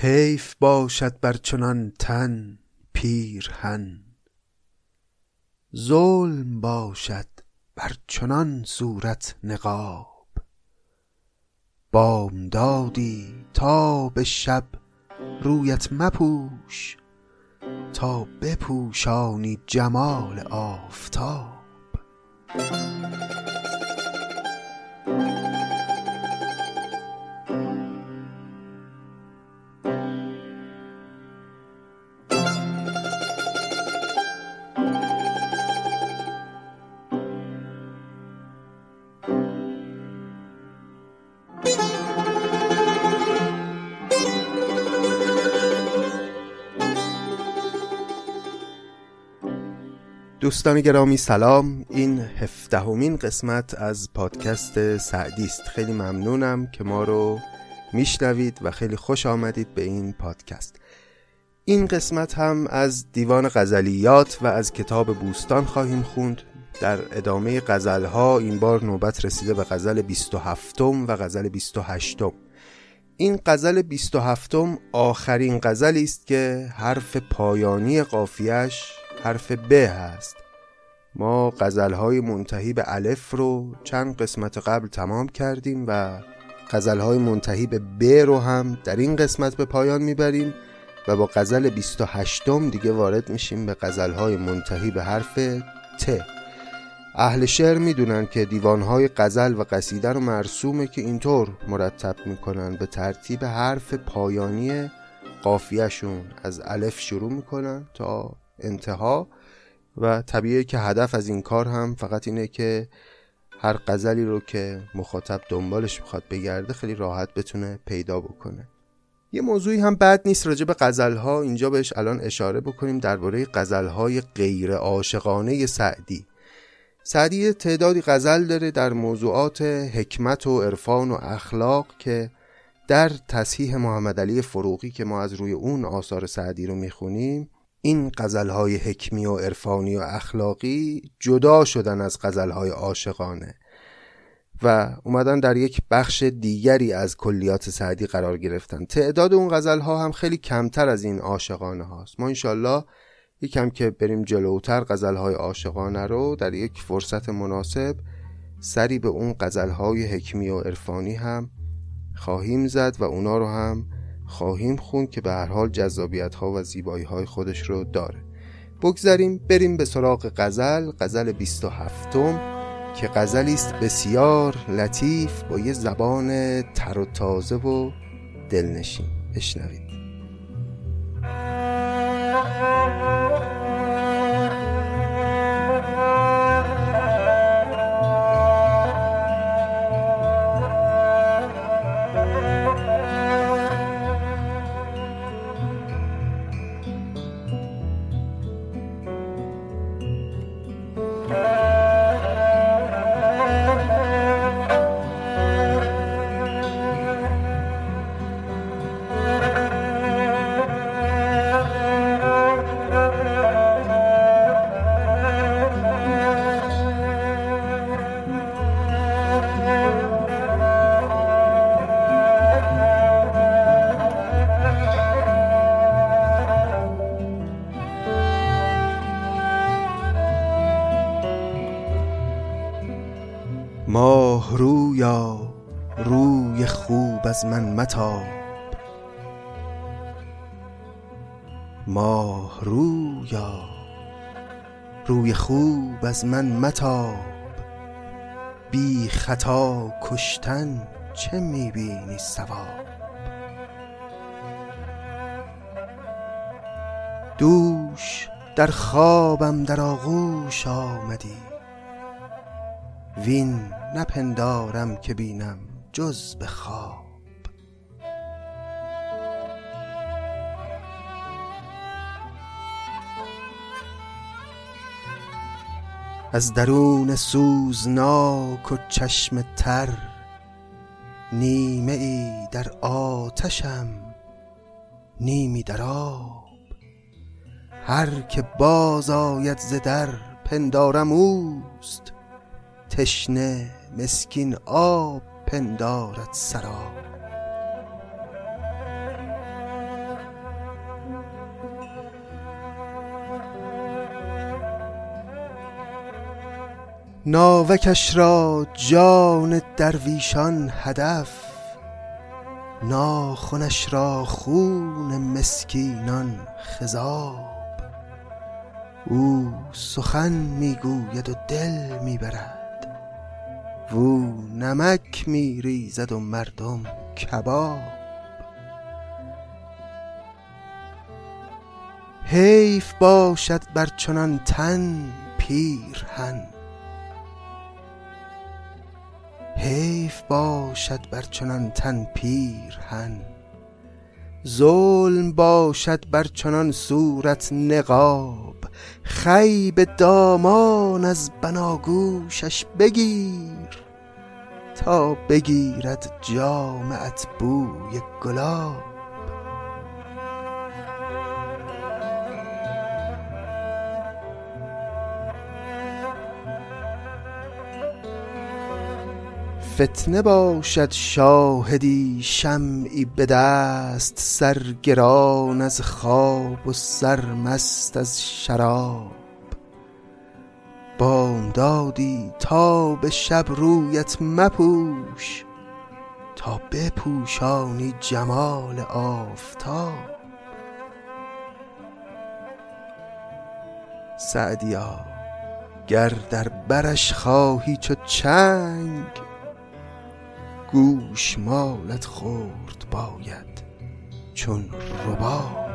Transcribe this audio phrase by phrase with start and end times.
[0.00, 2.58] حیف باشد بر چنان تن
[2.92, 4.04] پیرهن
[5.76, 7.26] ظلم باشد
[7.76, 10.28] بر چنان صورت نقاب.
[11.92, 14.64] بامدادی تا به شب
[15.42, 16.96] رویت مپوش
[17.92, 21.58] تا بپوشانی جمال آفتاب.
[50.48, 51.84] دوستان گرامی سلام.
[51.90, 55.62] این هفدهمین قسمت از پادکست سعدی است.
[55.62, 57.38] خیلی ممنونم که ما رو
[57.92, 60.76] میشنوید و خیلی خوش آمدید به این پادکست.
[61.64, 66.42] این قسمت هم از دیوان غزلیات و از کتاب بوستان خواهیم خوند.
[66.80, 72.18] در ادامه غزلها این بار نوبت رسیده به غزل 27 و غزل 28
[73.16, 74.54] این غزل 27
[74.92, 80.36] آخرین غزلی است که حرف پایانی قافیش حرف ب هست.
[81.14, 86.20] ما غزلهای منتهی به الف رو چند قسمت قبل تمام کردیم و
[86.70, 90.54] غزلهای منتهی به ب رو هم در این قسمت به پایان می‌بریم
[91.08, 95.38] و با غزل 28 دیگه وارد میشیم به غزلهای منتهی به حرف
[96.00, 96.20] ت.
[97.14, 102.86] اهل شعر می‌دونن که دیوانهای غزل و قصیده رو مرسومه که اینطور مرتب می‌کنن به
[102.86, 104.90] ترتیب حرف پایانی
[105.42, 106.24] قافیهشون.
[106.44, 109.28] از الف شروع می‌کنن تا انتها
[109.96, 112.88] و طبیعه که هدف از این کار هم فقط اینه که
[113.60, 118.68] هر غزلی رو که مخاطب دنبالش می‌خواد بگرده خیلی راحت بتونه پیدا بکنه.
[119.32, 121.42] یه موضوعی هم بد نیست راجع به غزلها.
[121.42, 126.26] اینجا بهش الان اشاره بکنیم درباره غزلهای غیر عاشقانه سعدی.
[127.02, 132.30] سعدی تعدادی غزل داره در موضوعات حکمت و عرفان و اخلاق که
[132.88, 138.10] در تصحیح محمد علی فروغی که ما از روی اون آثار سعدی رو می‌خونیم این
[138.18, 143.54] غزلهای حکمی و عرفانی و اخلاقی جدا شدن از غزلهای عاشقانه
[144.62, 148.84] و اومدن در یک بخش دیگری از کلیات سعدی قرار گرفتن.
[148.84, 152.20] تعداد اون غزلها هم خیلی کمتر از این عاشقانه هاست.
[152.20, 152.84] ما انشالله
[153.40, 157.96] یکم که بریم جلوتر غزلهای عاشقانه رو در یک فرصت مناسب
[158.60, 161.50] سری به اون غزلهای حکمی و عرفانی هم
[162.16, 163.86] خواهیم زد و اونا رو هم
[164.28, 168.18] خواهیم خوند که به هر حال جذابیت ها و زیبایی های خودش رو داره.
[168.82, 172.12] بگذاریم بریم به سراغ غزل غزل 27
[173.00, 177.90] که غزلی است بسیار لطیف با یه زبان تر و تازه و
[178.50, 179.06] دلنشین.
[179.34, 179.87] بشنوید.
[242.08, 243.52] ماه رویا.
[245.06, 247.14] روی خوب از من متاب.
[248.70, 252.86] بی خطا کشتن چه می‌بینی سواب
[257.38, 261.36] دوش در خوابم در آغوش آمدی.
[263.24, 263.60] وین
[263.94, 265.58] نپندارم که بینم
[265.92, 267.07] جز به خواب.
[276.32, 279.88] از درون سوزناک و چشم تر
[281.32, 283.86] نیمه ای در آتشم
[285.20, 286.44] نیمی در آب.
[287.86, 290.08] هر که باز آید ز در
[290.44, 292.12] پندارم اوست.
[292.90, 297.17] تشنه مسکین آب پندارد سراب.
[307.30, 311.30] ناوکش را جان درویشان هدف
[312.82, 317.36] ناخونش را خون مسکینان خضاب.
[319.06, 322.86] او سخن می‌گوید و دل می‌برد
[323.92, 326.82] وو نمک میریزد و مردم
[327.16, 327.78] کباب.
[332.24, 336.57] حیف باشد بر چنان تن پیرهن
[339.58, 343.20] حیف باشد بر چنان تن پیرهن
[344.46, 348.56] ظلم باشد بر چنان صورت نقاب.
[349.02, 353.84] خیب دامان از بناگوشش بگیر.
[354.74, 358.97] تا بگیرد جامعت بوی گلاب.
[369.80, 379.12] فتنه باشد شاهدی شمعی به دست سرگران از خواب و سرمست از شراب.
[380.98, 385.44] بامدادی تا به شب رویت مپوش
[386.36, 389.92] تا بپوشانی جمال آفتاب.
[394.18, 395.00] سعدیا
[395.86, 399.27] گر در برش خواهی چو چنگ
[400.72, 403.62] گوش مالت خورد باید
[404.34, 404.70] چون
[405.06, 405.67] رباب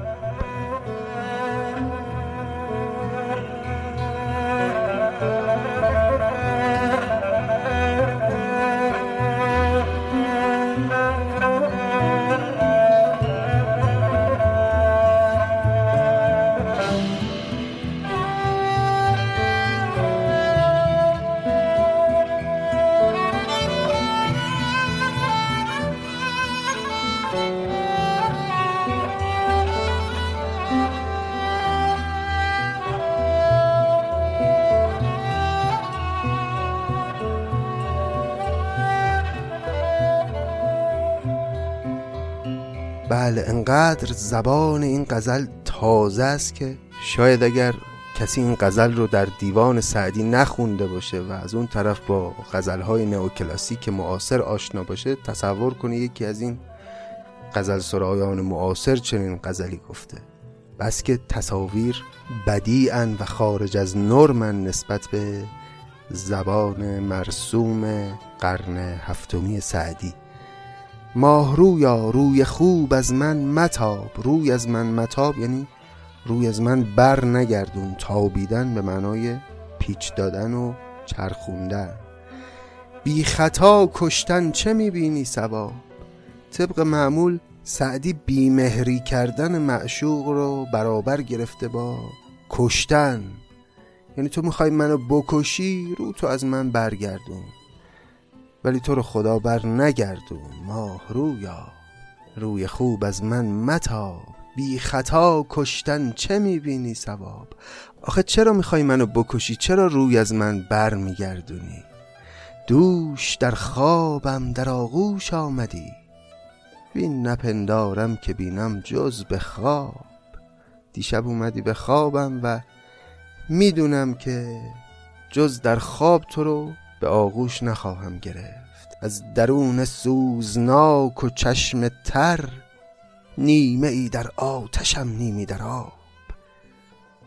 [43.23, 47.73] بله انقدر زبان این غزل تازه است که شاید اگر
[48.19, 53.05] کسی این غزل رو در دیوان سعدی نخونده باشه و از اون طرف با غزلهای
[53.05, 56.59] نئوکلاسیک معاصر آشنا باشه تصور کنه یکی از این
[57.55, 60.17] غزل سرایان معاصر چنین غزلی گفته.
[60.79, 62.03] بس که تصاویر
[62.47, 65.43] بدیعن و خارج از نرمن نسبت به
[66.09, 70.13] زبان مرسوم قرن هفتمی سعدی.
[71.15, 74.12] ماه رویا روی خوب از من متاب.
[74.24, 75.68] روی از من متاب یعنی
[76.25, 77.95] روی از من بر نگردون.
[78.00, 79.38] تابیدن به معنای
[79.80, 80.74] پیچ دادن و
[81.06, 81.89] چرخوندن.
[83.04, 85.74] بی خطا کشتن چه می‌بینی سواب
[86.51, 91.98] طبق معمول سعدی بیمهری کردن معشوق رو برابر گرفته با
[92.50, 93.24] کشتن.
[94.18, 97.44] یعنی تو می‌خوای منو بکشی رو تو از من برگردون.
[98.63, 101.68] ولی تو رو خدا بر نگردون ماه رویا.
[102.36, 104.21] روی خوب از من متا.
[104.56, 107.47] بی خطا کشتن چه می‌بینی سواب
[108.02, 111.83] آخه چرا می‌خوای منو بکشی؟ چرا روی از من بر میگردونی
[112.68, 115.92] دوش در خوابم در آغوش آمدی.
[116.94, 120.06] بین نپندارم که بینم جز به خواب.
[120.94, 122.59] دیشب اومدی به خوابم و
[123.49, 124.61] می‌دونم که
[125.30, 126.71] جز در خواب تو رو
[127.02, 128.62] به آغوش نخواهم گرفت.
[129.04, 132.50] از درون سوزناک و چشم تر
[133.38, 135.94] نیمه ای در آتشم نیمی در آب.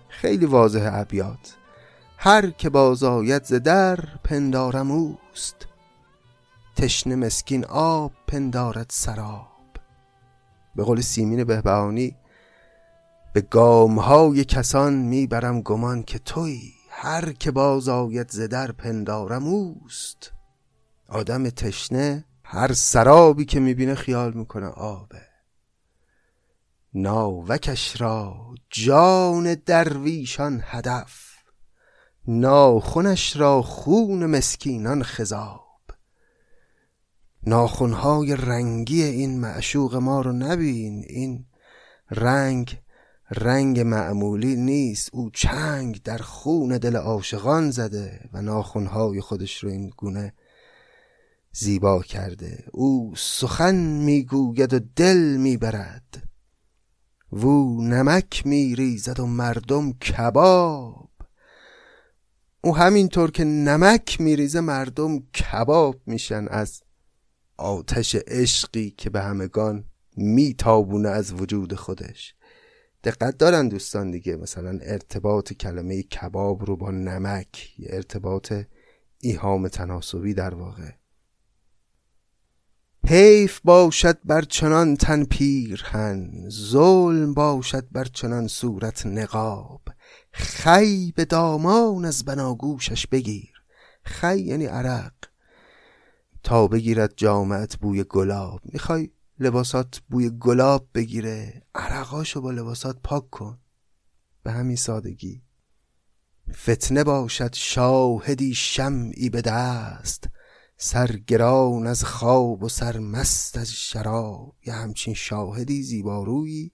[0.09, 1.56] خیلی واضح ابیات.
[2.18, 5.56] هر که بازاید ز در پندارم اوست.
[6.76, 9.47] تشنه مسکین آب پندارد سراب.
[10.76, 12.16] به قول سیمین بهبهانی
[13.33, 20.35] به گامهای کسان می‌برم گمان که تویی هر که باز آید ز در پندارم اوست.
[21.08, 24.66] آدم تشنه هر سرابی که می‌بینه خیال می‌کنه.
[24.66, 25.22] آبه.
[26.94, 31.36] ناوکش را جان درویشان هدف.
[32.28, 35.80] ناخونش را خون مسکینان خضاب.
[37.46, 41.04] ناخونهای رنگی این معشوق ما رو نبین.
[41.08, 41.46] این
[42.10, 42.80] رنگ
[43.30, 45.10] رنگ معمولی نیست.
[45.12, 50.32] او چنگ در خون دل عاشقان زده و ناخونهای خودش رو این گونه
[51.58, 52.64] زیبا کرده.
[52.72, 56.22] او سخن می‌گوید و دل می‌برد.
[57.32, 61.10] وو نمک میریزد و مردم کباب.
[62.60, 66.82] او همینطور که نمک میریزه مردم کباب میشن از
[67.56, 69.84] آتش عشقی که به همگان
[70.16, 72.34] میتابونه از وجود خودش.
[73.04, 78.52] دقت دارن دوستان دیگه مثلا ارتباط کلمه کباب رو با نمک یه ارتباط
[79.20, 80.90] ایهام تناسبی در واقع.
[83.08, 89.82] حیف باشد بر چنان تن پیرهن ظلم باشد بر چنان صورت نقاب.
[90.32, 93.52] خی به دامان از بناگوشش بگیر.
[94.04, 95.12] خی یعنی عرق.
[96.42, 98.60] تا بگیرد جامعت بوی گلاب.
[98.64, 103.58] می‌خوای لباسات بوی گلاب بگیره عرقاشو با لباسات پاک کن.
[104.42, 105.42] به همین سادگی.
[106.52, 110.28] فتنه باشد شاهدی شمعی به دست.
[110.78, 116.73] سرگران از خواب و سرمست از شراب یه همچین شاهدی زیبارویی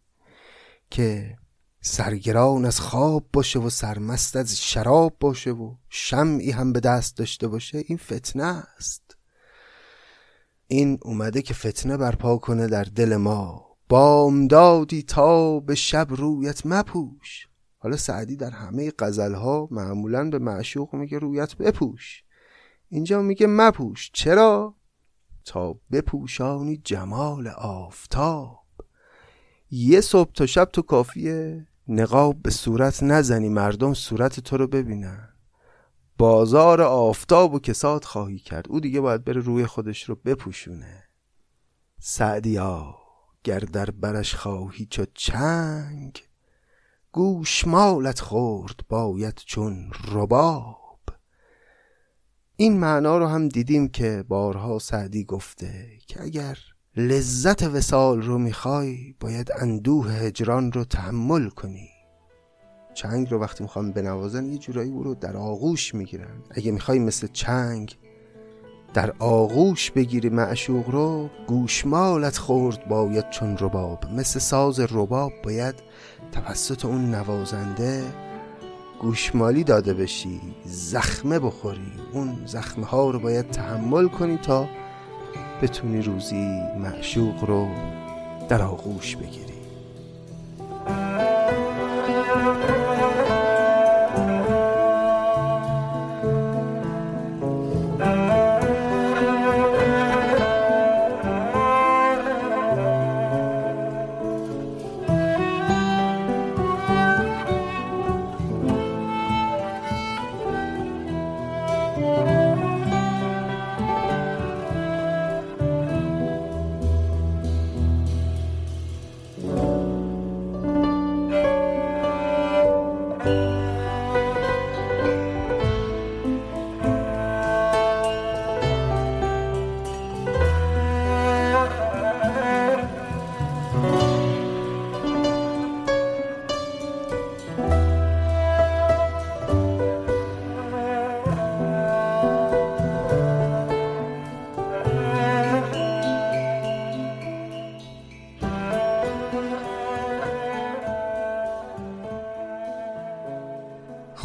[0.90, 1.36] که
[1.80, 7.48] سرگران از خواب باشه و سرمست از شراب باشه و شمعی هم به دست داشته
[7.48, 9.16] باشه این فتنه است.
[10.66, 13.76] این اومده که فتنه برپا کنه در دل ما.
[13.88, 17.48] بامدادی تا به شب رویت مپوش.
[17.78, 22.22] حالا سعدی در همه قزلها معمولا به معشوق میگه رویت بپوش.
[22.92, 24.10] اینجا میگه مپوش.
[24.12, 24.74] چرا؟
[25.44, 28.64] تا بپوشانی جمال آفتاب.
[29.70, 35.28] یه صبح تا شب تو کافیه نقاب به صورت نزنی مردم صورت تو رو ببینن.
[36.18, 38.68] بازار آفتاب و کساد خواهی کرد.
[38.68, 41.04] او دیگه باید بره روی خودش رو بپوشونه.
[42.00, 42.94] سعدیا
[43.44, 46.18] گر در برش خواهی چو چنگ
[47.12, 50.81] گوش مالت خورد باید چون رباب.
[52.62, 56.58] این معنا رو هم دیدیم که بارها سعدی گفته که اگر
[56.96, 61.88] لذت وسال رو می‌خوای باید اندوه هجران رو تحمل کنی.
[62.94, 66.42] چنگ رو وقتی می‌خوام بنوازن یه جورایی او رو در آغوش می‌گیرن.
[66.50, 67.98] اگه می‌خوای مثل چنگ
[68.94, 74.04] در آغوش بگیری معشوق رو گوشمالت خورد باید چون رباب.
[74.16, 75.74] مثل ساز رباب باید
[76.32, 78.04] توسط اون نوازنده
[79.02, 84.68] گوشمالی داده بشی زخمه بخوری اون زخمه ها رو باید تحمل کنی تا
[85.62, 87.68] بتونی روزی معشوق رو
[88.48, 89.61] در آغوش بگیری.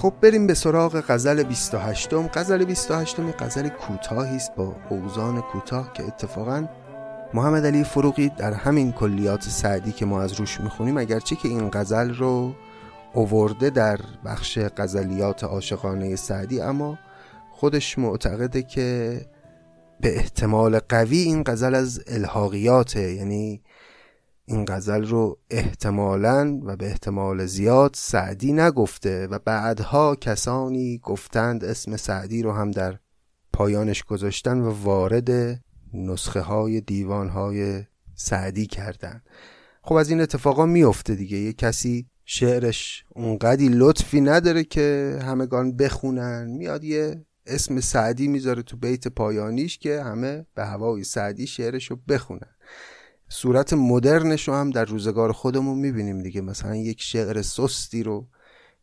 [0.01, 5.41] خب بریم به سراغ غزل 28 م غزل 28 م غزل کوتاهی است با اوزان
[5.41, 6.67] کوتاه که اتفاقا
[7.33, 11.69] محمد علی فروغی در همین کلیات سعدی که ما از روش می‌خونیم اگرچه که این
[11.73, 12.53] غزل رو
[13.13, 16.97] اوورده در بخش غزلیات عاشقانه سعدی اما
[17.51, 19.21] خودش معتقده که
[19.99, 23.13] به احتمال قوی این غزل از الحاقیاته.
[23.13, 23.61] یعنی
[24.49, 31.97] این غزل رو احتمالا و به احتمال زیاد سعدی نگفته و بعدها کسانی گفتند اسم
[31.97, 32.99] سعدی رو هم در
[33.53, 35.59] پایانش گذاشتن و وارد
[35.93, 37.83] نسخه های دیوان های
[38.15, 39.21] سعدی کردن.
[39.81, 41.37] خب از این اتفاقا میفته دیگه.
[41.37, 46.47] یه کسی شعرش اونقدی لطفی نداره که همگان بخونن.
[46.47, 51.99] میاد یه اسم سعدی می‌ذاره تو بیت پایانیش که همه به هوای سعدی شعرش رو
[52.09, 52.55] بخونن.
[53.29, 56.41] صورت مدرنش رو هم در روزگار خودمون می‌بینیم دیگه.
[56.41, 58.27] مثلا یک شعر سستی رو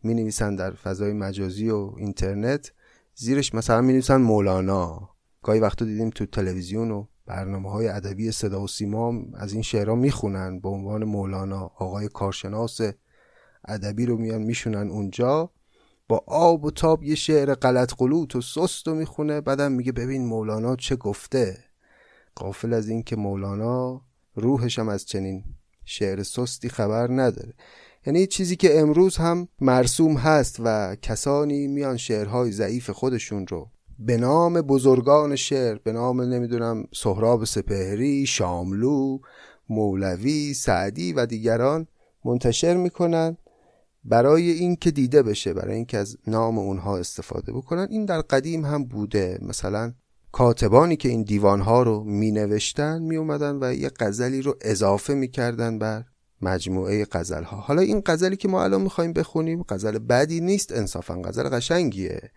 [0.03, 2.73] می نویسن در فضای مجازی و اینترنت.
[3.15, 5.11] زیرش مثلا می نویسن مولانا.
[5.43, 9.95] گاهی وقتا دیدیم تو تلویزیون و برنامه های ادبی صدا و سیما از این شعرها
[9.95, 10.61] می‌خونن.
[10.61, 12.81] به عنوان مولانا آقای کارشناس
[13.69, 15.51] ادبی رو میان میشونن اونجا.
[16.09, 19.41] با آب و تاب یه شعر غلط قلوت و سست رو می‌خونه.
[19.41, 21.59] بعدم میگه ببین مولانا چه گفته.
[22.35, 24.03] قافل از این که مولانا
[24.35, 25.45] روحش هم از چنین
[25.85, 27.55] شعر سستی خبر نداره.
[28.07, 34.17] یعنی چیزی که امروز هم مرسوم هست و کسانی میان شعرهای ضعیف خودشون رو به
[34.17, 39.19] نام بزرگان شعر به نام نمی‌دونم سهراب سپهری شاملو
[39.69, 41.87] مولوی سعدی و دیگران
[42.25, 43.37] منتشر می‌کنن
[44.05, 47.87] برای اینکه دیده بشه برای اینکه از نام اونها استفاده بکنن.
[47.91, 49.39] این در قدیم هم بوده.
[49.43, 49.93] مثلا
[50.35, 55.29] کاتبانی که این دیوانها رو می نوشتن می اومدن و یه غزلی رو اضافه می
[55.29, 56.05] کردن بر
[56.43, 61.15] مجموعه غزل ها حالا این غزلی که ما الان می‌خوایم بخونیم غزل بدی نیست انصافا
[61.15, 62.31] غزل قشنگیه.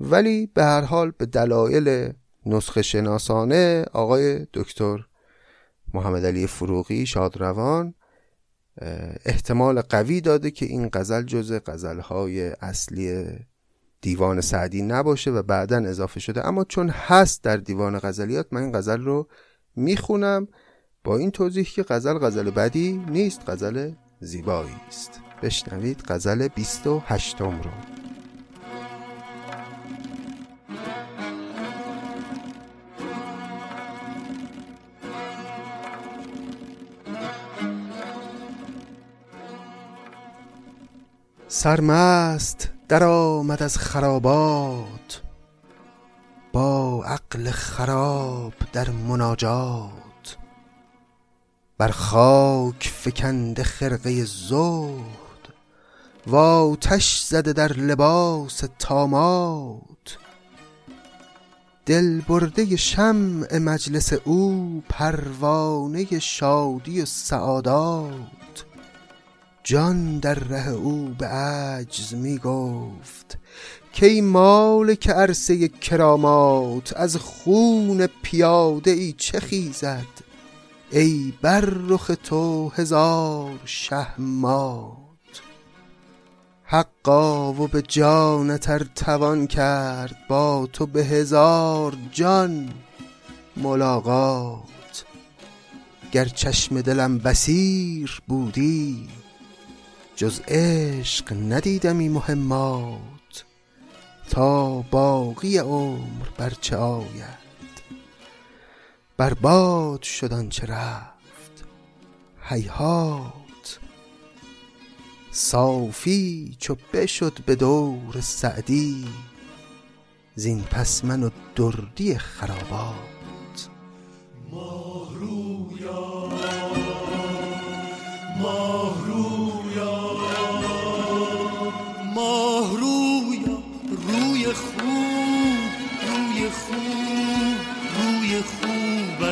[0.00, 2.12] ولی به هر حال به دلایل
[2.46, 5.06] نسخه شناسانه آقای دکتر
[5.94, 7.94] محمد علی فروغی شادروان
[9.24, 13.24] احتمال قوی داده که این غزل جز غزلهای اصلی
[14.00, 16.46] دیوان سعدی نباشه و بعدا اضافه شده.
[16.46, 19.28] اما چون هست در دیوان غزلیات من این غزل رو
[19.76, 20.48] می‌خونم
[21.04, 25.20] با این توضیح که غزل غزل بدی نیست غزل زیبایی است.
[25.42, 27.70] بشنوید غزل 28 رو.
[41.48, 45.22] سرمست در آمد از خرابات
[46.52, 50.36] با عقل خراب در مناجات.
[51.78, 55.48] بر خاک فکنده خرقه زهد
[56.26, 60.18] و آتش زده در لباس تامات
[61.86, 68.37] دل برده شمع مجلس او پروانه شادی و سعادات.
[69.68, 73.38] جان در ره او به عجز می گفت
[73.92, 80.06] کی مال که عرصه کرامات از خون پیاده ای چه خیزد؟
[80.90, 84.96] ای بر رخ تو هزار شهمات.
[86.64, 92.68] حقا و به جانتر توان کرد با تو به هزار جان
[93.56, 95.04] ملاقات.
[96.12, 99.08] گر چشم دلم بسیر بودی
[100.18, 103.44] جز عشق ندیدمی مهمات
[104.30, 107.82] تا باقی عمر بر چه آید؟
[109.16, 111.64] برباد شد چه رفت
[112.42, 113.78] هیهات.
[115.30, 119.08] صافی چو بشد به دور سعدی
[120.34, 123.68] زین پس من و دردی خرابات.
[124.52, 126.28] ماهرویا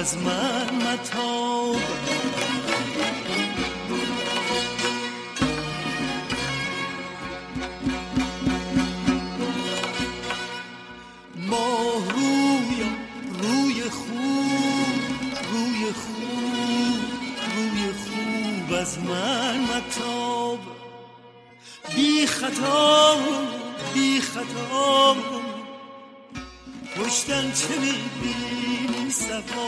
[0.07, 1.77] از من متاب.
[11.37, 12.09] ماه
[13.43, 15.01] روی خوب
[15.53, 17.03] روی خوب
[17.57, 20.59] روی خوب از من متاب.
[21.97, 23.17] بی خطا
[23.95, 25.36] بی خطا.
[26.99, 29.67] پشتن چه می‌بینی سفا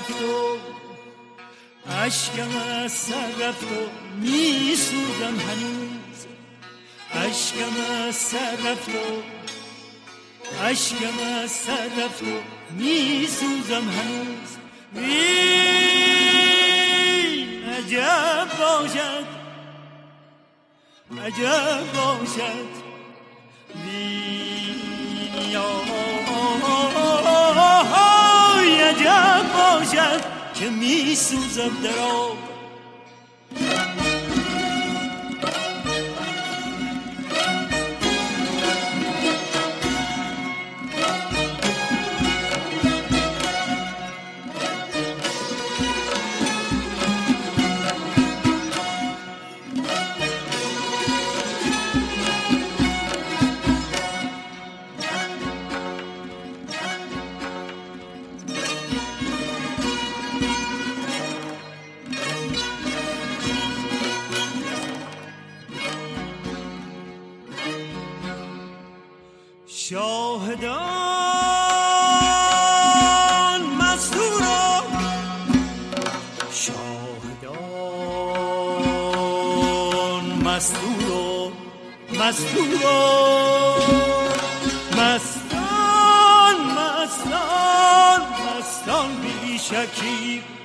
[0.00, 0.58] رفت و
[1.90, 3.88] اشکم از سر رفت و
[4.20, 6.26] می سوزم هنوز.
[7.12, 9.22] اشکم از سر رفت و
[10.64, 14.56] اشکم از سر رفت و می سوزم هنوز.
[14.94, 15.10] وی
[17.78, 19.26] عجب باشد.
[21.26, 22.70] عجب باشد.
[23.86, 24.50] وی
[30.00, 30.20] باشد
[30.54, 32.49] که می سوزم در آب.
[89.70, 90.59] بی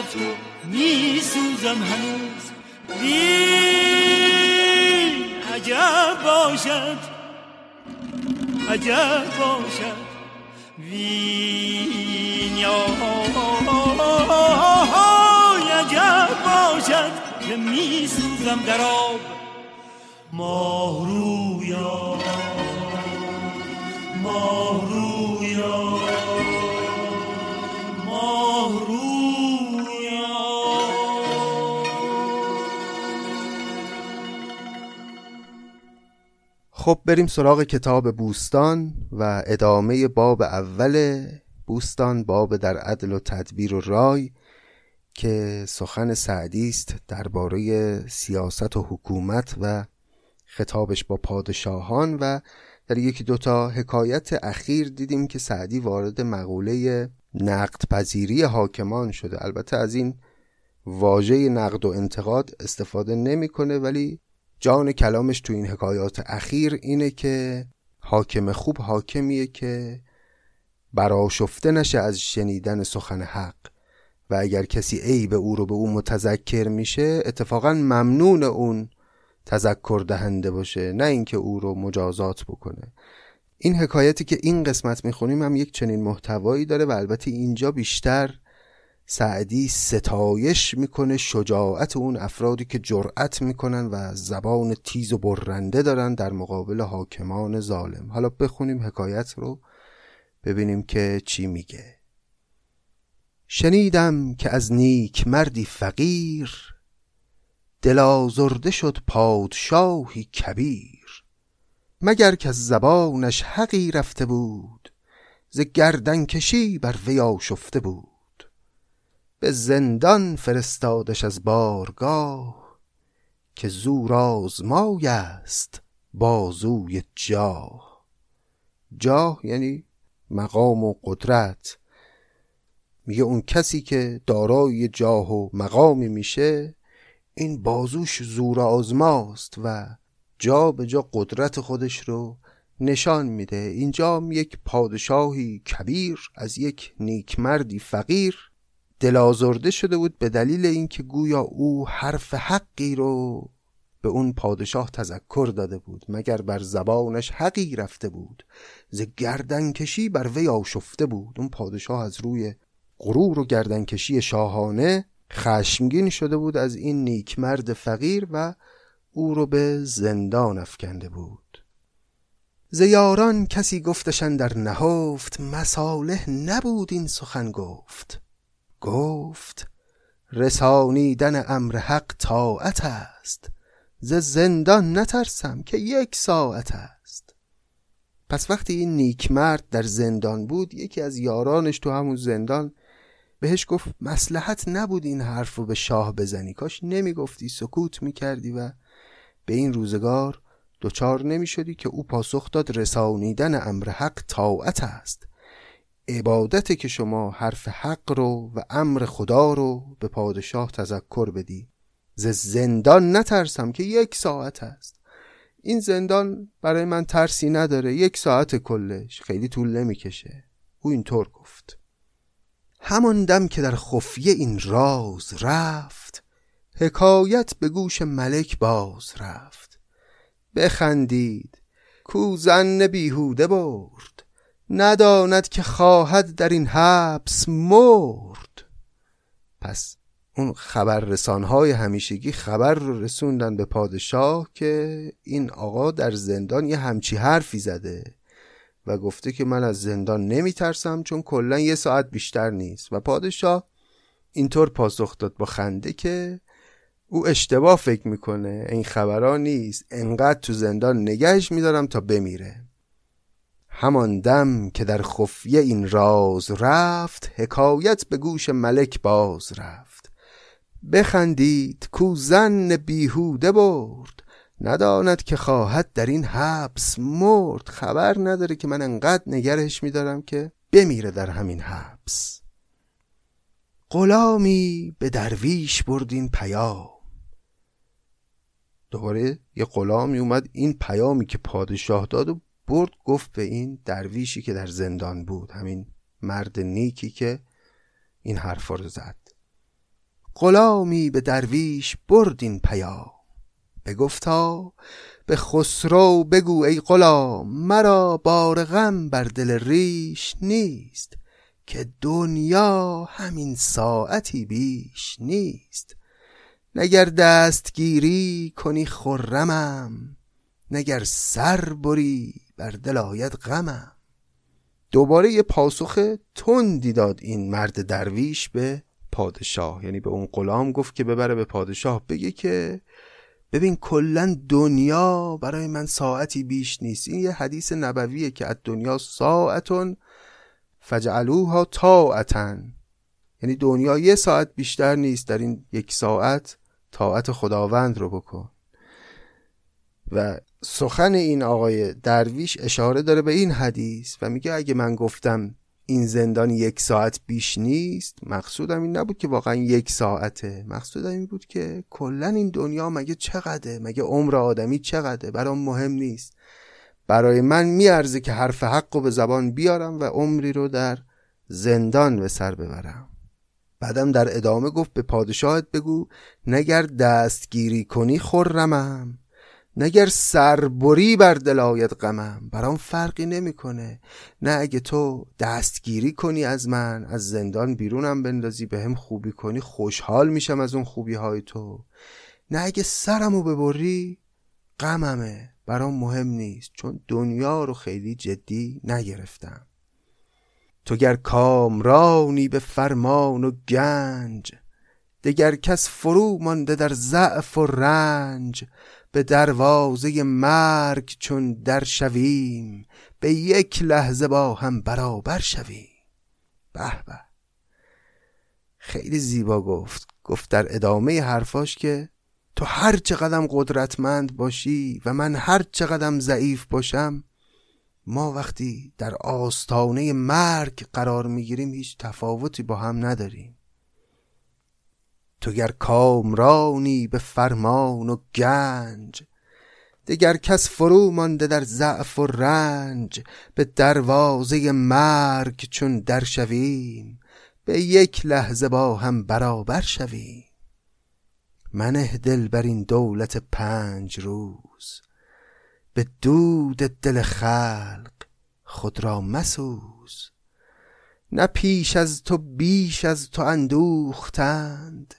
[0.00, 0.20] رفت و
[0.64, 2.50] می سوزم هنوز.
[3.00, 3.20] وین
[5.54, 6.98] عجب باشد.
[8.70, 10.10] عجب باشد.
[10.78, 12.86] وین یا
[15.80, 17.12] عجب باشد
[17.48, 19.20] که می سوزم در آب
[20.32, 22.18] ماه رویا.
[24.22, 26.19] ماه رویا.
[36.80, 41.26] خب بریم سراغ کتاب بوستان و ادامه باب اول
[41.66, 44.30] بوستان باب در عدل و تدبیر و رای
[45.14, 49.84] که سخن سعدی است درباره سیاست و حکومت و
[50.46, 52.40] خطابش با پادشاهان و
[52.86, 59.44] در یکی دوتا حکایت اخیر دیدیم که سعدی وارد مقوله نقد پذیری حاکمان شده.
[59.44, 60.14] البته از این
[60.86, 64.20] واژه نقد و انتقاد استفاده نمی‌کنه ولی
[64.60, 67.66] جان کلامش تو این حکایات اخیر اینه که
[67.98, 70.00] حاکم خوب حاکمیه که
[70.94, 73.54] براشفته نشه از شنیدن سخن حق.
[74.30, 78.88] و اگر کسی عیب او رو به او متذکر میشه اتفاقا ممنون اون
[79.46, 82.92] تذکر دهنده باشه نه اینکه او رو مجازات بکنه.
[83.58, 88.34] این حکایتی که این قسمت می‌خونیم هم یک چنین محتوایی داره و البته اینجا بیشتر
[89.12, 96.14] سعدی ستایش می‌کنه شجاعت اون افرادی که جرأت می‌کنن و زبان تیز و برنده دارن
[96.14, 98.12] در مقابل حاکمان ظالم.
[98.12, 99.60] حالا بخونیم حکایت رو
[100.44, 101.96] ببینیم که چی میگه.
[103.46, 106.74] شنیدم که از نیک مردی فقیر
[107.82, 111.24] دل آزرده شد پادشاهی کبیر.
[112.00, 114.92] مگر که از زبانش حقی رفته بود
[115.50, 118.09] ز گردن کشی بر وی آشفته بود.
[119.42, 122.78] زندان فرستادش از بارگاه
[123.54, 125.82] که زور آزمای است
[126.14, 128.06] بازوی جاه.
[128.98, 129.84] جاه یعنی
[130.30, 131.78] مقام و قدرت.
[133.06, 136.74] میگه اون کسی که دارای جاه و مقامی میشه
[137.34, 139.86] این بازوش زور آزماست و
[140.38, 142.36] جا به جا قدرت خودش رو
[142.80, 143.56] نشان میده.
[143.56, 148.49] اینجا یک پادشاهی کبیر از یک نیکمردی فقیر
[149.00, 153.44] دلازرده شده بود به دلیل اینکه گویا او حرف حقی رو
[154.02, 158.46] به اون پادشاه تذکر داده بود مگر بر زبانش حقی رفته بود
[158.90, 161.34] ز گردن کشی بر وی آشفته بود.
[161.38, 162.54] اون پادشاه از روی
[162.98, 168.54] غرور و گردنکشی شاهانه خشمگین شده بود از این نیکمرد فقیر و
[169.12, 171.64] او رو به زندان افکنده بود.
[172.70, 178.20] زیاران کسی گفتشن در نهفت مساله نبود این سخن گفت.
[178.80, 179.66] گفت
[180.32, 183.50] رسانیدن امر حق طاعت است.
[184.00, 187.34] ز زندان نترسم که یک ساعت است.
[188.28, 192.72] پس وقتی این نیکمرد در زندان بود یکی از یارانش تو همون زندان
[193.40, 196.54] بهش گفت مسلحت نبود این حرف رو به شاه بزنی.
[196.54, 198.72] کاش نمی‌گفتی سکوت می‌کردی و
[199.46, 200.40] به این روزگار
[200.82, 205.26] دچار نمی شدی که او پاسخ داد رسانیدن امر حق طاعت است.
[206.18, 211.68] عبادت که شما حرف حق رو و امر خدا رو به پادشاه تذکر بدی.
[212.14, 215.00] ز زندان نترسم که یک ساعت است.
[215.62, 217.94] این زندان برای من ترسی نداره.
[217.94, 219.22] یک ساعت کلش.
[219.22, 220.44] خیلی طول نمی‌کشه.
[220.80, 221.78] او اینطور گفت.
[222.80, 226.24] همان دم که در خفیه این راز رفت
[226.76, 229.80] حکایت به گوش ملک باز رفت.
[230.56, 231.58] بخندید.
[232.04, 234.24] کو زن بیهوده برد.
[234.70, 238.64] نداند که خواهد در این حبس مرد.
[239.60, 239.96] پس
[240.36, 247.16] اون خبررسانهای همیشگی خبر رو رسوندن به پادشاه که این آقا در زندان یه همچی
[247.16, 248.14] حرفی زده
[248.86, 252.92] و گفته که من از زندان نمی ترسم چون کلا یه ساعت بیشتر نیست.
[252.92, 253.68] و پادشاه
[254.32, 256.40] اینطور پاسخ داد با خنده که
[257.06, 258.66] او اشتباه فکر می‌کنه.
[258.68, 259.84] این خبرها نیست.
[259.90, 262.69] انقدر تو زندان نگهش میدارم تا بمیره.
[263.82, 270.12] همان دم که در خفیه این راز رفت حکایت به گوش ملک باز رفت.
[270.92, 274.22] بخندید کو زن بیهوده برد
[274.60, 277.68] نداند که خواهد در این حبس مرد.
[277.68, 282.40] خبر نداره که من انقدر نگرش میدارم که بمیره در همین حبس.
[283.90, 286.90] غلامی به درویش برد این پیام.
[288.90, 294.42] دوباره یه غلامی اومد این پیامی که پادشاه داد و برد گفت به این درویشی
[294.42, 295.86] که در زندان بود همین
[296.22, 297.40] مرد نیکی که
[298.22, 299.16] این حرف رو زد.
[300.34, 303.10] غلامی به درویش برد این پیام.
[303.86, 304.72] بگفتا
[305.26, 311.14] به خسرو بگو ای غلام مرا بار غم بر دل ریش نیست
[311.66, 315.96] که دنیا همین ساعتی بیش نیست.
[316.74, 320.16] نگر دستگیری کنی خرمم
[320.70, 323.92] نگر سر بری بر دل آید غمم.
[324.90, 329.84] دوباره یه پاسخ تندی داد این مرد درویش به پادشاه.
[329.84, 332.06] یعنی به اون غلام گفت که ببره به پادشاه.
[332.08, 332.80] بگه که
[333.52, 337.08] ببین کلا دنیا برای من ساعتی بیش نیست.
[337.08, 339.96] این یه حدیث نبویه که از دنیا ساعتون
[340.80, 342.74] فجعلوها طاعتن
[343.42, 345.28] یعنی دنیا یه ساعت بیشتر نیست.
[345.28, 346.58] در این یک ساعت
[346.92, 348.50] طاعت خداوند رو بکن.
[350.12, 355.54] و سخن این آقای درویش اشاره داره به این حدیث و میگه اگه من گفتم
[355.86, 360.64] این زندان یک ساعت بیش نیست مقصودم این نبود که واقعا یک ساعته.
[360.68, 365.92] مقصودم این بود که کلا این دنیا مگه چقدره؟ مگه عمر آدمی چقدره؟ برام مهم
[365.92, 366.32] نیست.
[367.06, 370.98] برای من میارزه که حرف حق رو به زبان بیارم و عمری رو در
[371.48, 373.08] زندان به سر ببرم.
[373.80, 376.08] بعدم در ادامه گفت به پادشاهت بگو
[376.46, 379.19] نگر دستگیری کنی خرمم.
[379.76, 384.00] نگر سربری بر دل آید غمم برام فرقی نمی‌کنه.
[384.42, 389.60] نه اگه تو دستگیری کنی از من از زندان بیرونم بندازی به هم خوبی کنی
[389.60, 391.84] خوشحال میشم از اون خوبی های تو.
[392.50, 394.18] نه اگه سرمو ببری
[394.80, 395.50] غممه.
[395.66, 399.66] برام مهم نیست چون دنیا رو خیلی جدی نگرفتم.
[400.84, 404.52] تو گر کامرانی به فرمان و گنج
[405.24, 408.64] دگر کس فرو مانده در ضعف و رنج
[409.12, 412.86] به دروازه مرگ چون در شویم
[413.20, 415.88] به یک لحظه با هم برابر شویم.
[416.72, 417.20] به به.
[418.78, 422.08] خیلی زیبا گفت گفت در ادامه حرفاش که
[422.56, 427.24] تو هر چقدر قدرتمند باشی و من هر چقدر ضعیف باشم
[428.06, 433.59] ما وقتی در آستانه مرگ قرار می‌گیریم هیچ تفاوتی با هم نداریم.
[435.40, 439.22] تو گر کامرانی به فرمان و گنج
[440.06, 443.20] دگر کس فرو مانده در ضعف و رنج
[443.54, 447.20] به دروازه مرگ چون در شویم
[447.64, 450.44] به یک لحظه با هم برابر شویم.
[451.72, 455.02] منه دل بر این دولت پنج روز
[455.94, 458.12] به دود دل خلق
[458.64, 460.30] خود را مسوز.
[461.32, 465.14] نه پیش از تو بیش از تو اندوختند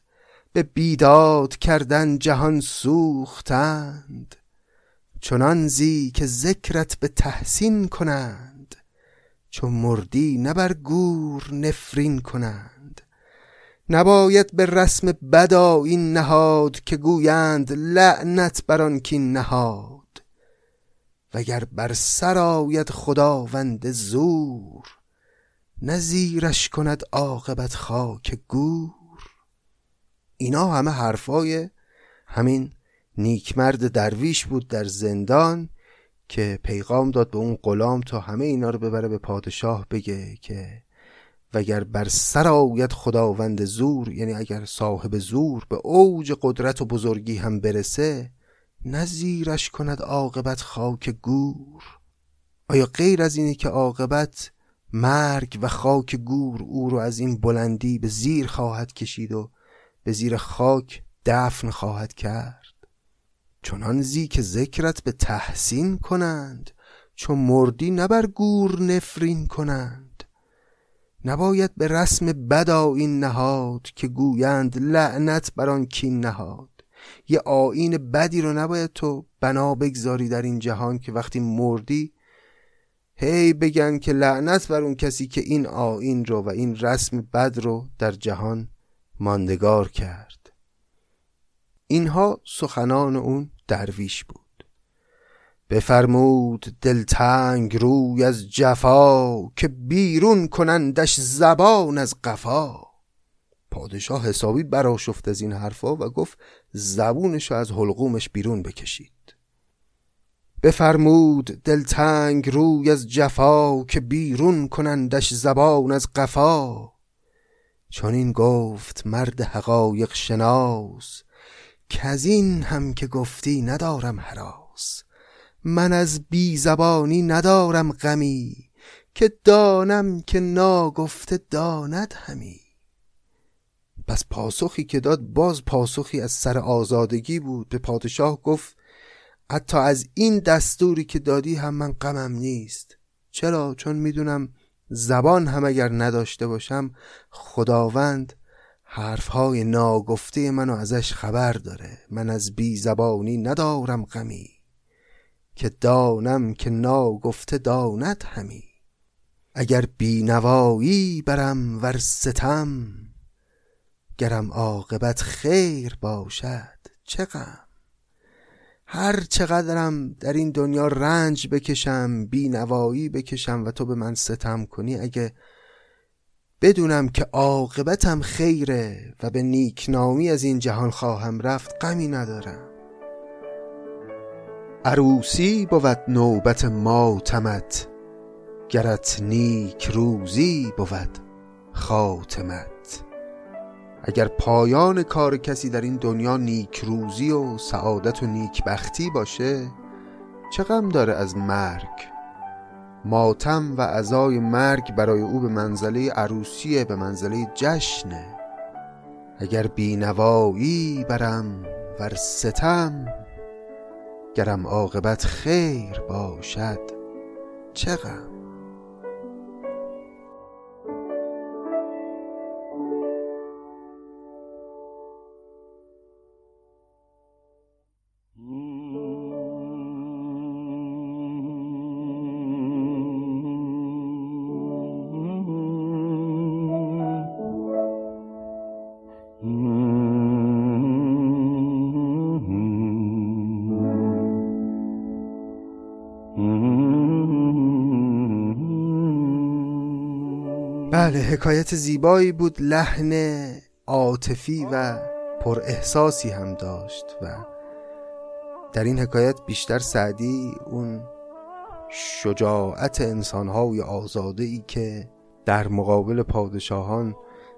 [0.54, 4.36] به بیداد کردن جهان سوختند.
[5.22, 8.76] چنان زی که ذکرت به تحسین کنند
[9.50, 13.02] چون مردی نه بر گور نفرین کنند.
[13.90, 20.24] نباید به رسم بدا این نهاد که گویند لعنت بر آن کین نهاد.
[21.34, 24.88] وگر بر سر آید خداوند زور
[25.82, 29.01] نزیرش کند عاقبت خاک گور.
[30.42, 31.70] اینا همه حرفای
[32.26, 32.72] همین
[33.18, 35.70] نیکمرد درویش بود در زندان
[36.28, 40.84] که پیغام داد به اون غلام تا همه اینا رو ببره به پادشاه بگه که
[41.54, 47.38] وگر بر سر آید خداوند زور یعنی اگر صاحب زور به اوج قدرت و بزرگی
[47.38, 48.32] هم برسه
[48.86, 51.84] نزیرش کند عاقبت خاک گور.
[52.70, 54.52] آیا غیر از اینه که عاقبت
[54.94, 59.52] مرگ و خاک گور او رو از این بلندی به زیر خواهد کشید و
[60.04, 62.62] به زیر خاک دفن خواهد کرد.
[63.64, 66.72] چنان زی که ذکرت به تحسین کنند
[67.16, 70.24] چون مردی نبر گور نفرین کنند.
[71.26, 76.70] نباید به رسم بدا این نهاد که گویند لعنت بر آن کین نهاد.
[77.28, 82.14] یه آین بدی رو نباید تو بنا بگذاری در این جهان که وقتی مردی
[83.16, 87.60] هی بگن که لعنت بر اون کسی که این آین رو و این رسم بد
[87.60, 88.68] رو در جهان
[89.22, 90.54] ماندگار کرد.
[91.88, 94.66] اینها سخنان اون درویش بود.
[95.70, 102.82] بفرمود دلتنگ روی از جفا که بیرون کنندش زبان از قفا.
[103.72, 106.40] پادشاه حسابی براشفت از این حرفا و گفت
[106.72, 109.36] زبونش از حلقومش بیرون بکشید.
[110.64, 117.01] بفرمود دلتنگ روی از جفا که بیرون کنندش زبان از قفا.
[117.92, 121.24] چون این گفت مرد حقایق شناس
[122.26, 125.04] این هم که گفتی ندارم حراس.
[125.64, 128.70] من از بی زبانی ندارم غمی
[129.16, 132.60] که دانم که ناگفته داند همی.
[134.08, 137.70] پس پاسخی که داد باز پاسخی از سر آزادگی بود.
[137.70, 138.78] به پادشاه گفت
[139.52, 142.98] حتی از این دستوری که دادی هم من غمم نیست.
[143.32, 144.54] چرا؟ چون می‌دونم
[144.94, 146.92] زبان هم اگر نداشته باشم
[147.30, 148.34] خداوند
[148.84, 151.98] حرفهای ناگفته منو ازش خبر داره.
[152.10, 154.50] من از بی زبانی ندارم غمی
[155.56, 158.64] که دانم که ناگفته داند همی.
[159.54, 162.94] اگر بینوایی برم ور ستم
[164.18, 167.26] گرم عاقبت خیر باشد چه
[168.94, 175.00] هر چقدرم در این دنیا رنج بکشم بینوایی بکشم و تو به من ستم کنی
[175.00, 175.32] اگه
[176.62, 182.70] بدونم که عاقبتم خیره و به نیکنامی از این جهان خواهم رفت غمی ندارم.
[184.86, 187.88] عروسی بود نوبت ماتمت
[188.70, 191.18] گرت نیک روزی بود
[191.72, 193.11] خاتمت.
[194.04, 199.68] اگر پایان کار کسی در این دنیا نیک روزی و سعادت و نیکبختی باشه
[200.54, 202.12] چه غم داره از مرگ؟
[203.06, 208.26] ماتم و عزای مرگ برای او به منزله عروسیه به منزله جشنه
[209.40, 211.66] اگر بینوایی برم
[212.00, 213.06] ور ستم
[214.36, 216.80] گرم عاقبت خیر باشد
[217.74, 218.31] چه بله
[251.42, 253.14] حکایت زیبایی بود لحن
[253.88, 255.00] عاطفی و
[255.40, 257.28] پر احساسی هم داشت و
[258.74, 261.02] در این حکایت بیشتر سعدی اون
[261.90, 265.10] شجاعت انسانهای آزاده ای که
[265.46, 267.16] در مقابل پادشاهان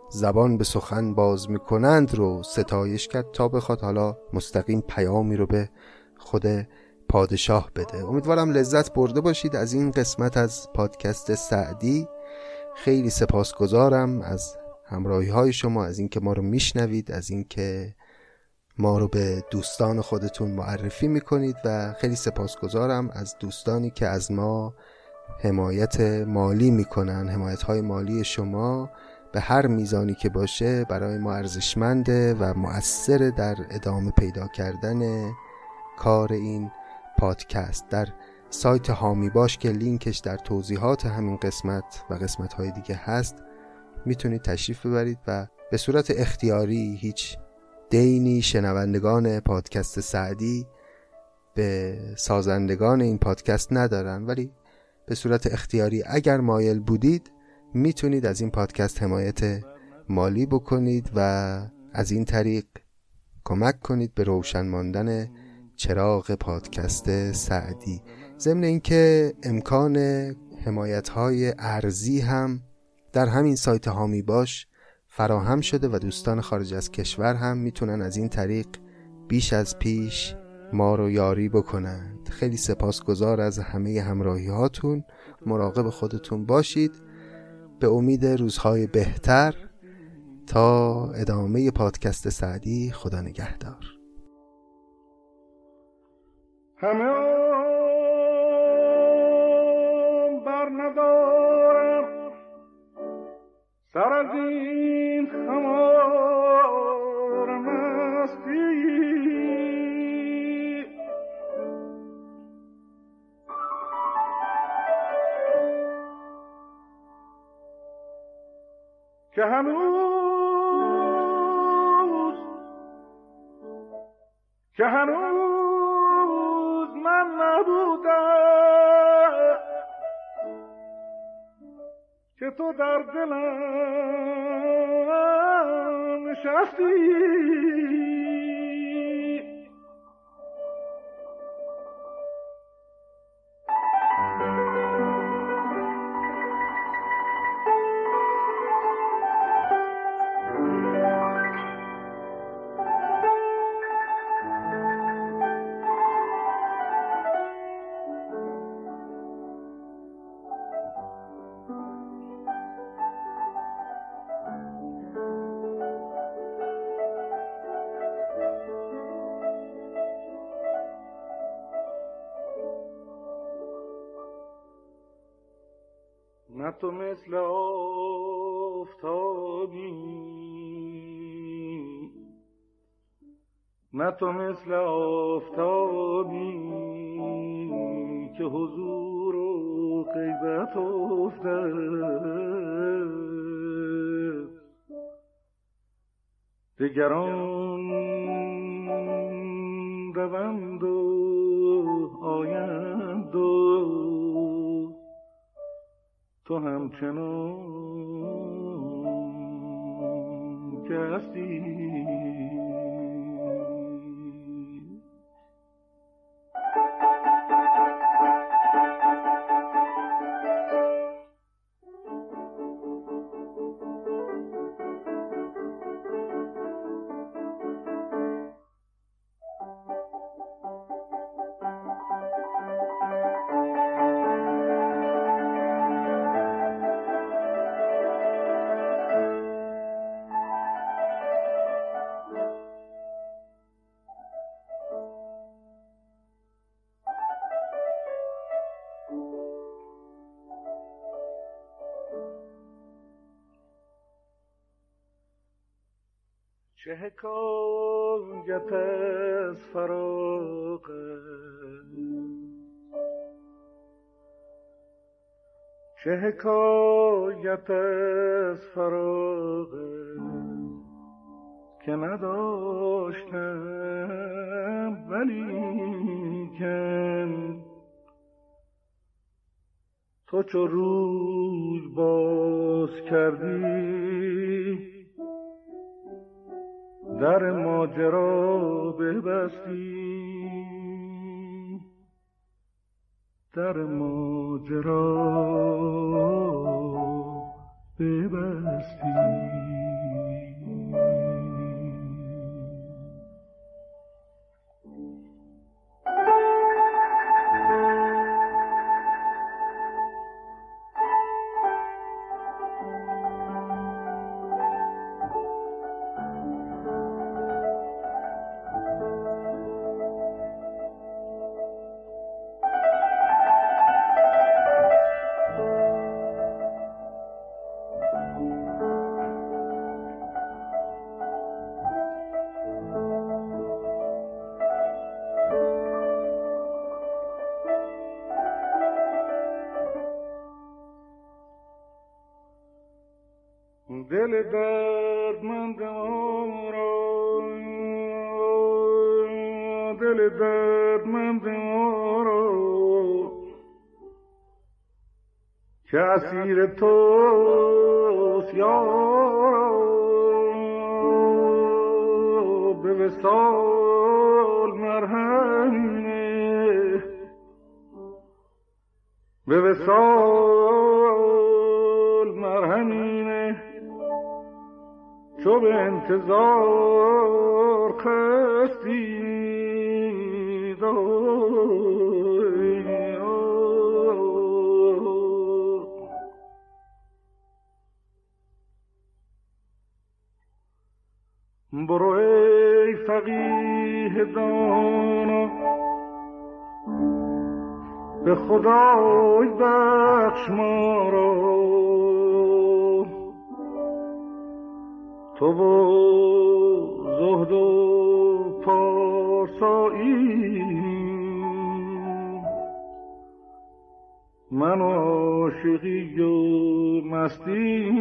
[0.10, 5.70] زبان به سخن باز می‌کنند رو ستایش کرد تا بخواد حالا مستقیم پیامی رو به
[6.18, 6.46] خود
[7.10, 8.06] پادشاه بده.
[8.06, 12.08] امیدوارم لذت برده باشید از این قسمت از پادکست سعدی.
[12.76, 17.96] خیلی سپاسگزارم از همراهی های شما از اینکه ما رو میشنوید از اینکه
[18.78, 24.74] ما رو به دوستان خودتون معرفی می‌کنید و خیلی سپاسگزارم از دوستانی که از ما
[25.40, 28.90] حمایت مالی می‌کنن حمایت های مالی شما
[29.34, 35.32] به هر میزانی که باشه برای ما ارزشمنده و مؤثر در ادامه پیدا کردن
[35.98, 36.72] کار این
[37.18, 37.90] پادکست.
[37.90, 38.08] در
[38.54, 43.36] سایت هامی باش که لینکش در توضیحات همین قسمت و قسمت های دیگه هست
[44.06, 47.38] می‌تونید تشریف ببرید و به صورت اختیاری هیچ
[47.90, 50.68] دینی شنوندگان پادکست سعدی
[51.56, 54.26] به سازندگان این پادکست ندارن.
[54.26, 54.52] ولی
[55.06, 57.32] به صورت اختیاری اگر مایل بودید
[57.74, 59.64] می‌تونید از این پادکست حمایت
[60.10, 61.20] مالی بکنید و
[61.94, 62.66] از این طریق
[63.46, 65.30] کمک کنید به روشن ماندن
[65.76, 68.02] چراغ پادکست سعدی.
[68.44, 69.98] ضمن اینکه امکان
[70.66, 72.62] حمایت های ارزی هم
[73.14, 74.68] در همین سایت هامی باش
[75.08, 78.68] فراهم شده و دوستان خارج از کشور هم می‌تونن از این طریق
[79.28, 80.36] بیش از پیش
[80.74, 82.30] ما رو یاری بکنند.
[82.30, 85.04] خیلی سپاسگزار از همه همراهی هاتون
[85.46, 86.92] مراقب خودتون باشید.
[87.80, 89.56] به امید روزهای بهتر.
[90.48, 93.86] تا ادامه پادکست سعدی خدا نگهدار.
[100.82, 102.32] ندارم.
[103.94, 106.78] سر از این خمار
[107.58, 108.84] مستی.
[119.36, 120.74] که هنوز
[124.76, 125.43] که هنوز
[132.44, 133.34] که تو در دلم
[136.30, 138.23] نشستی.
[176.82, 177.36] تو مثل
[178.86, 179.94] آفتابی.
[183.94, 186.54] نه تو مثل آفتابی
[188.38, 191.84] که حضور و غیبت افتد
[196.80, 197.53] دگران
[206.46, 207.58] تو همچنان
[210.88, 210.98] که
[256.84, 260.92] چه حکایت از فراق؟
[266.04, 269.70] چه حکایت از فراق؟
[271.86, 273.58] که نداشتم
[275.10, 275.44] ولی
[280.28, 284.93] تو چو روی باز کردی
[287.24, 290.50] در ماجرا ببستی.
[293.54, 295.04] در ماجرا
[298.00, 299.63] ببستی.
[344.34, 347.42] دل دردمند ما را.
[350.02, 352.52] دل دردمند ما را.
[355.92, 359.84] که اسیر توست یارا.
[362.84, 366.04] به وسال مرهم
[369.48, 370.73] به وسال
[375.64, 377.54] به انتظار
[377.98, 379.24] خستی
[391.88, 395.50] برو ای فقیه دانا.
[398.26, 401.53] به خدای بخش ما را.
[405.44, 405.84] تو با
[407.20, 410.64] زهد و پارسایی.
[414.52, 416.32] من عاشقی و
[417.02, 417.92] مستی.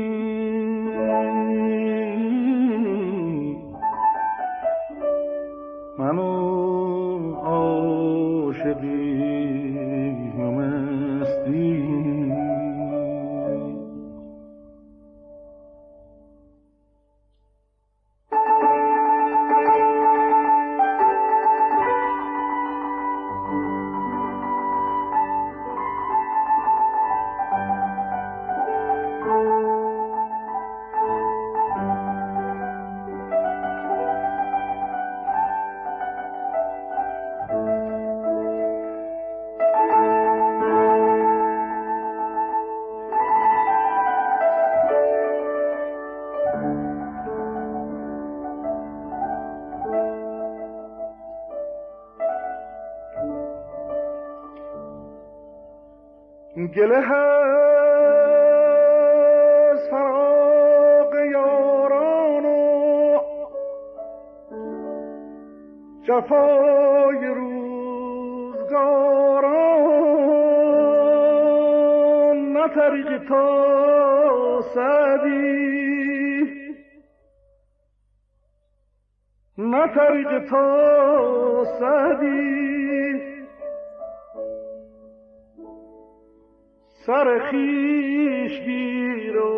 [72.68, 76.12] طریق تا سعدی.
[79.58, 82.62] نه طریق تا سعدی.
[87.06, 89.52] سر خیش گیر و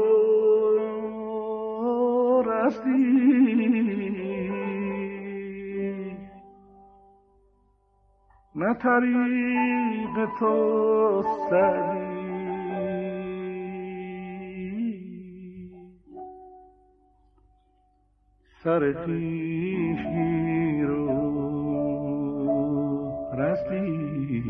[2.47, 3.25] رستی.
[8.57, 11.94] نه طریق تو سری
[18.65, 21.11] سر خیش گیر و
[23.39, 24.45] رستی.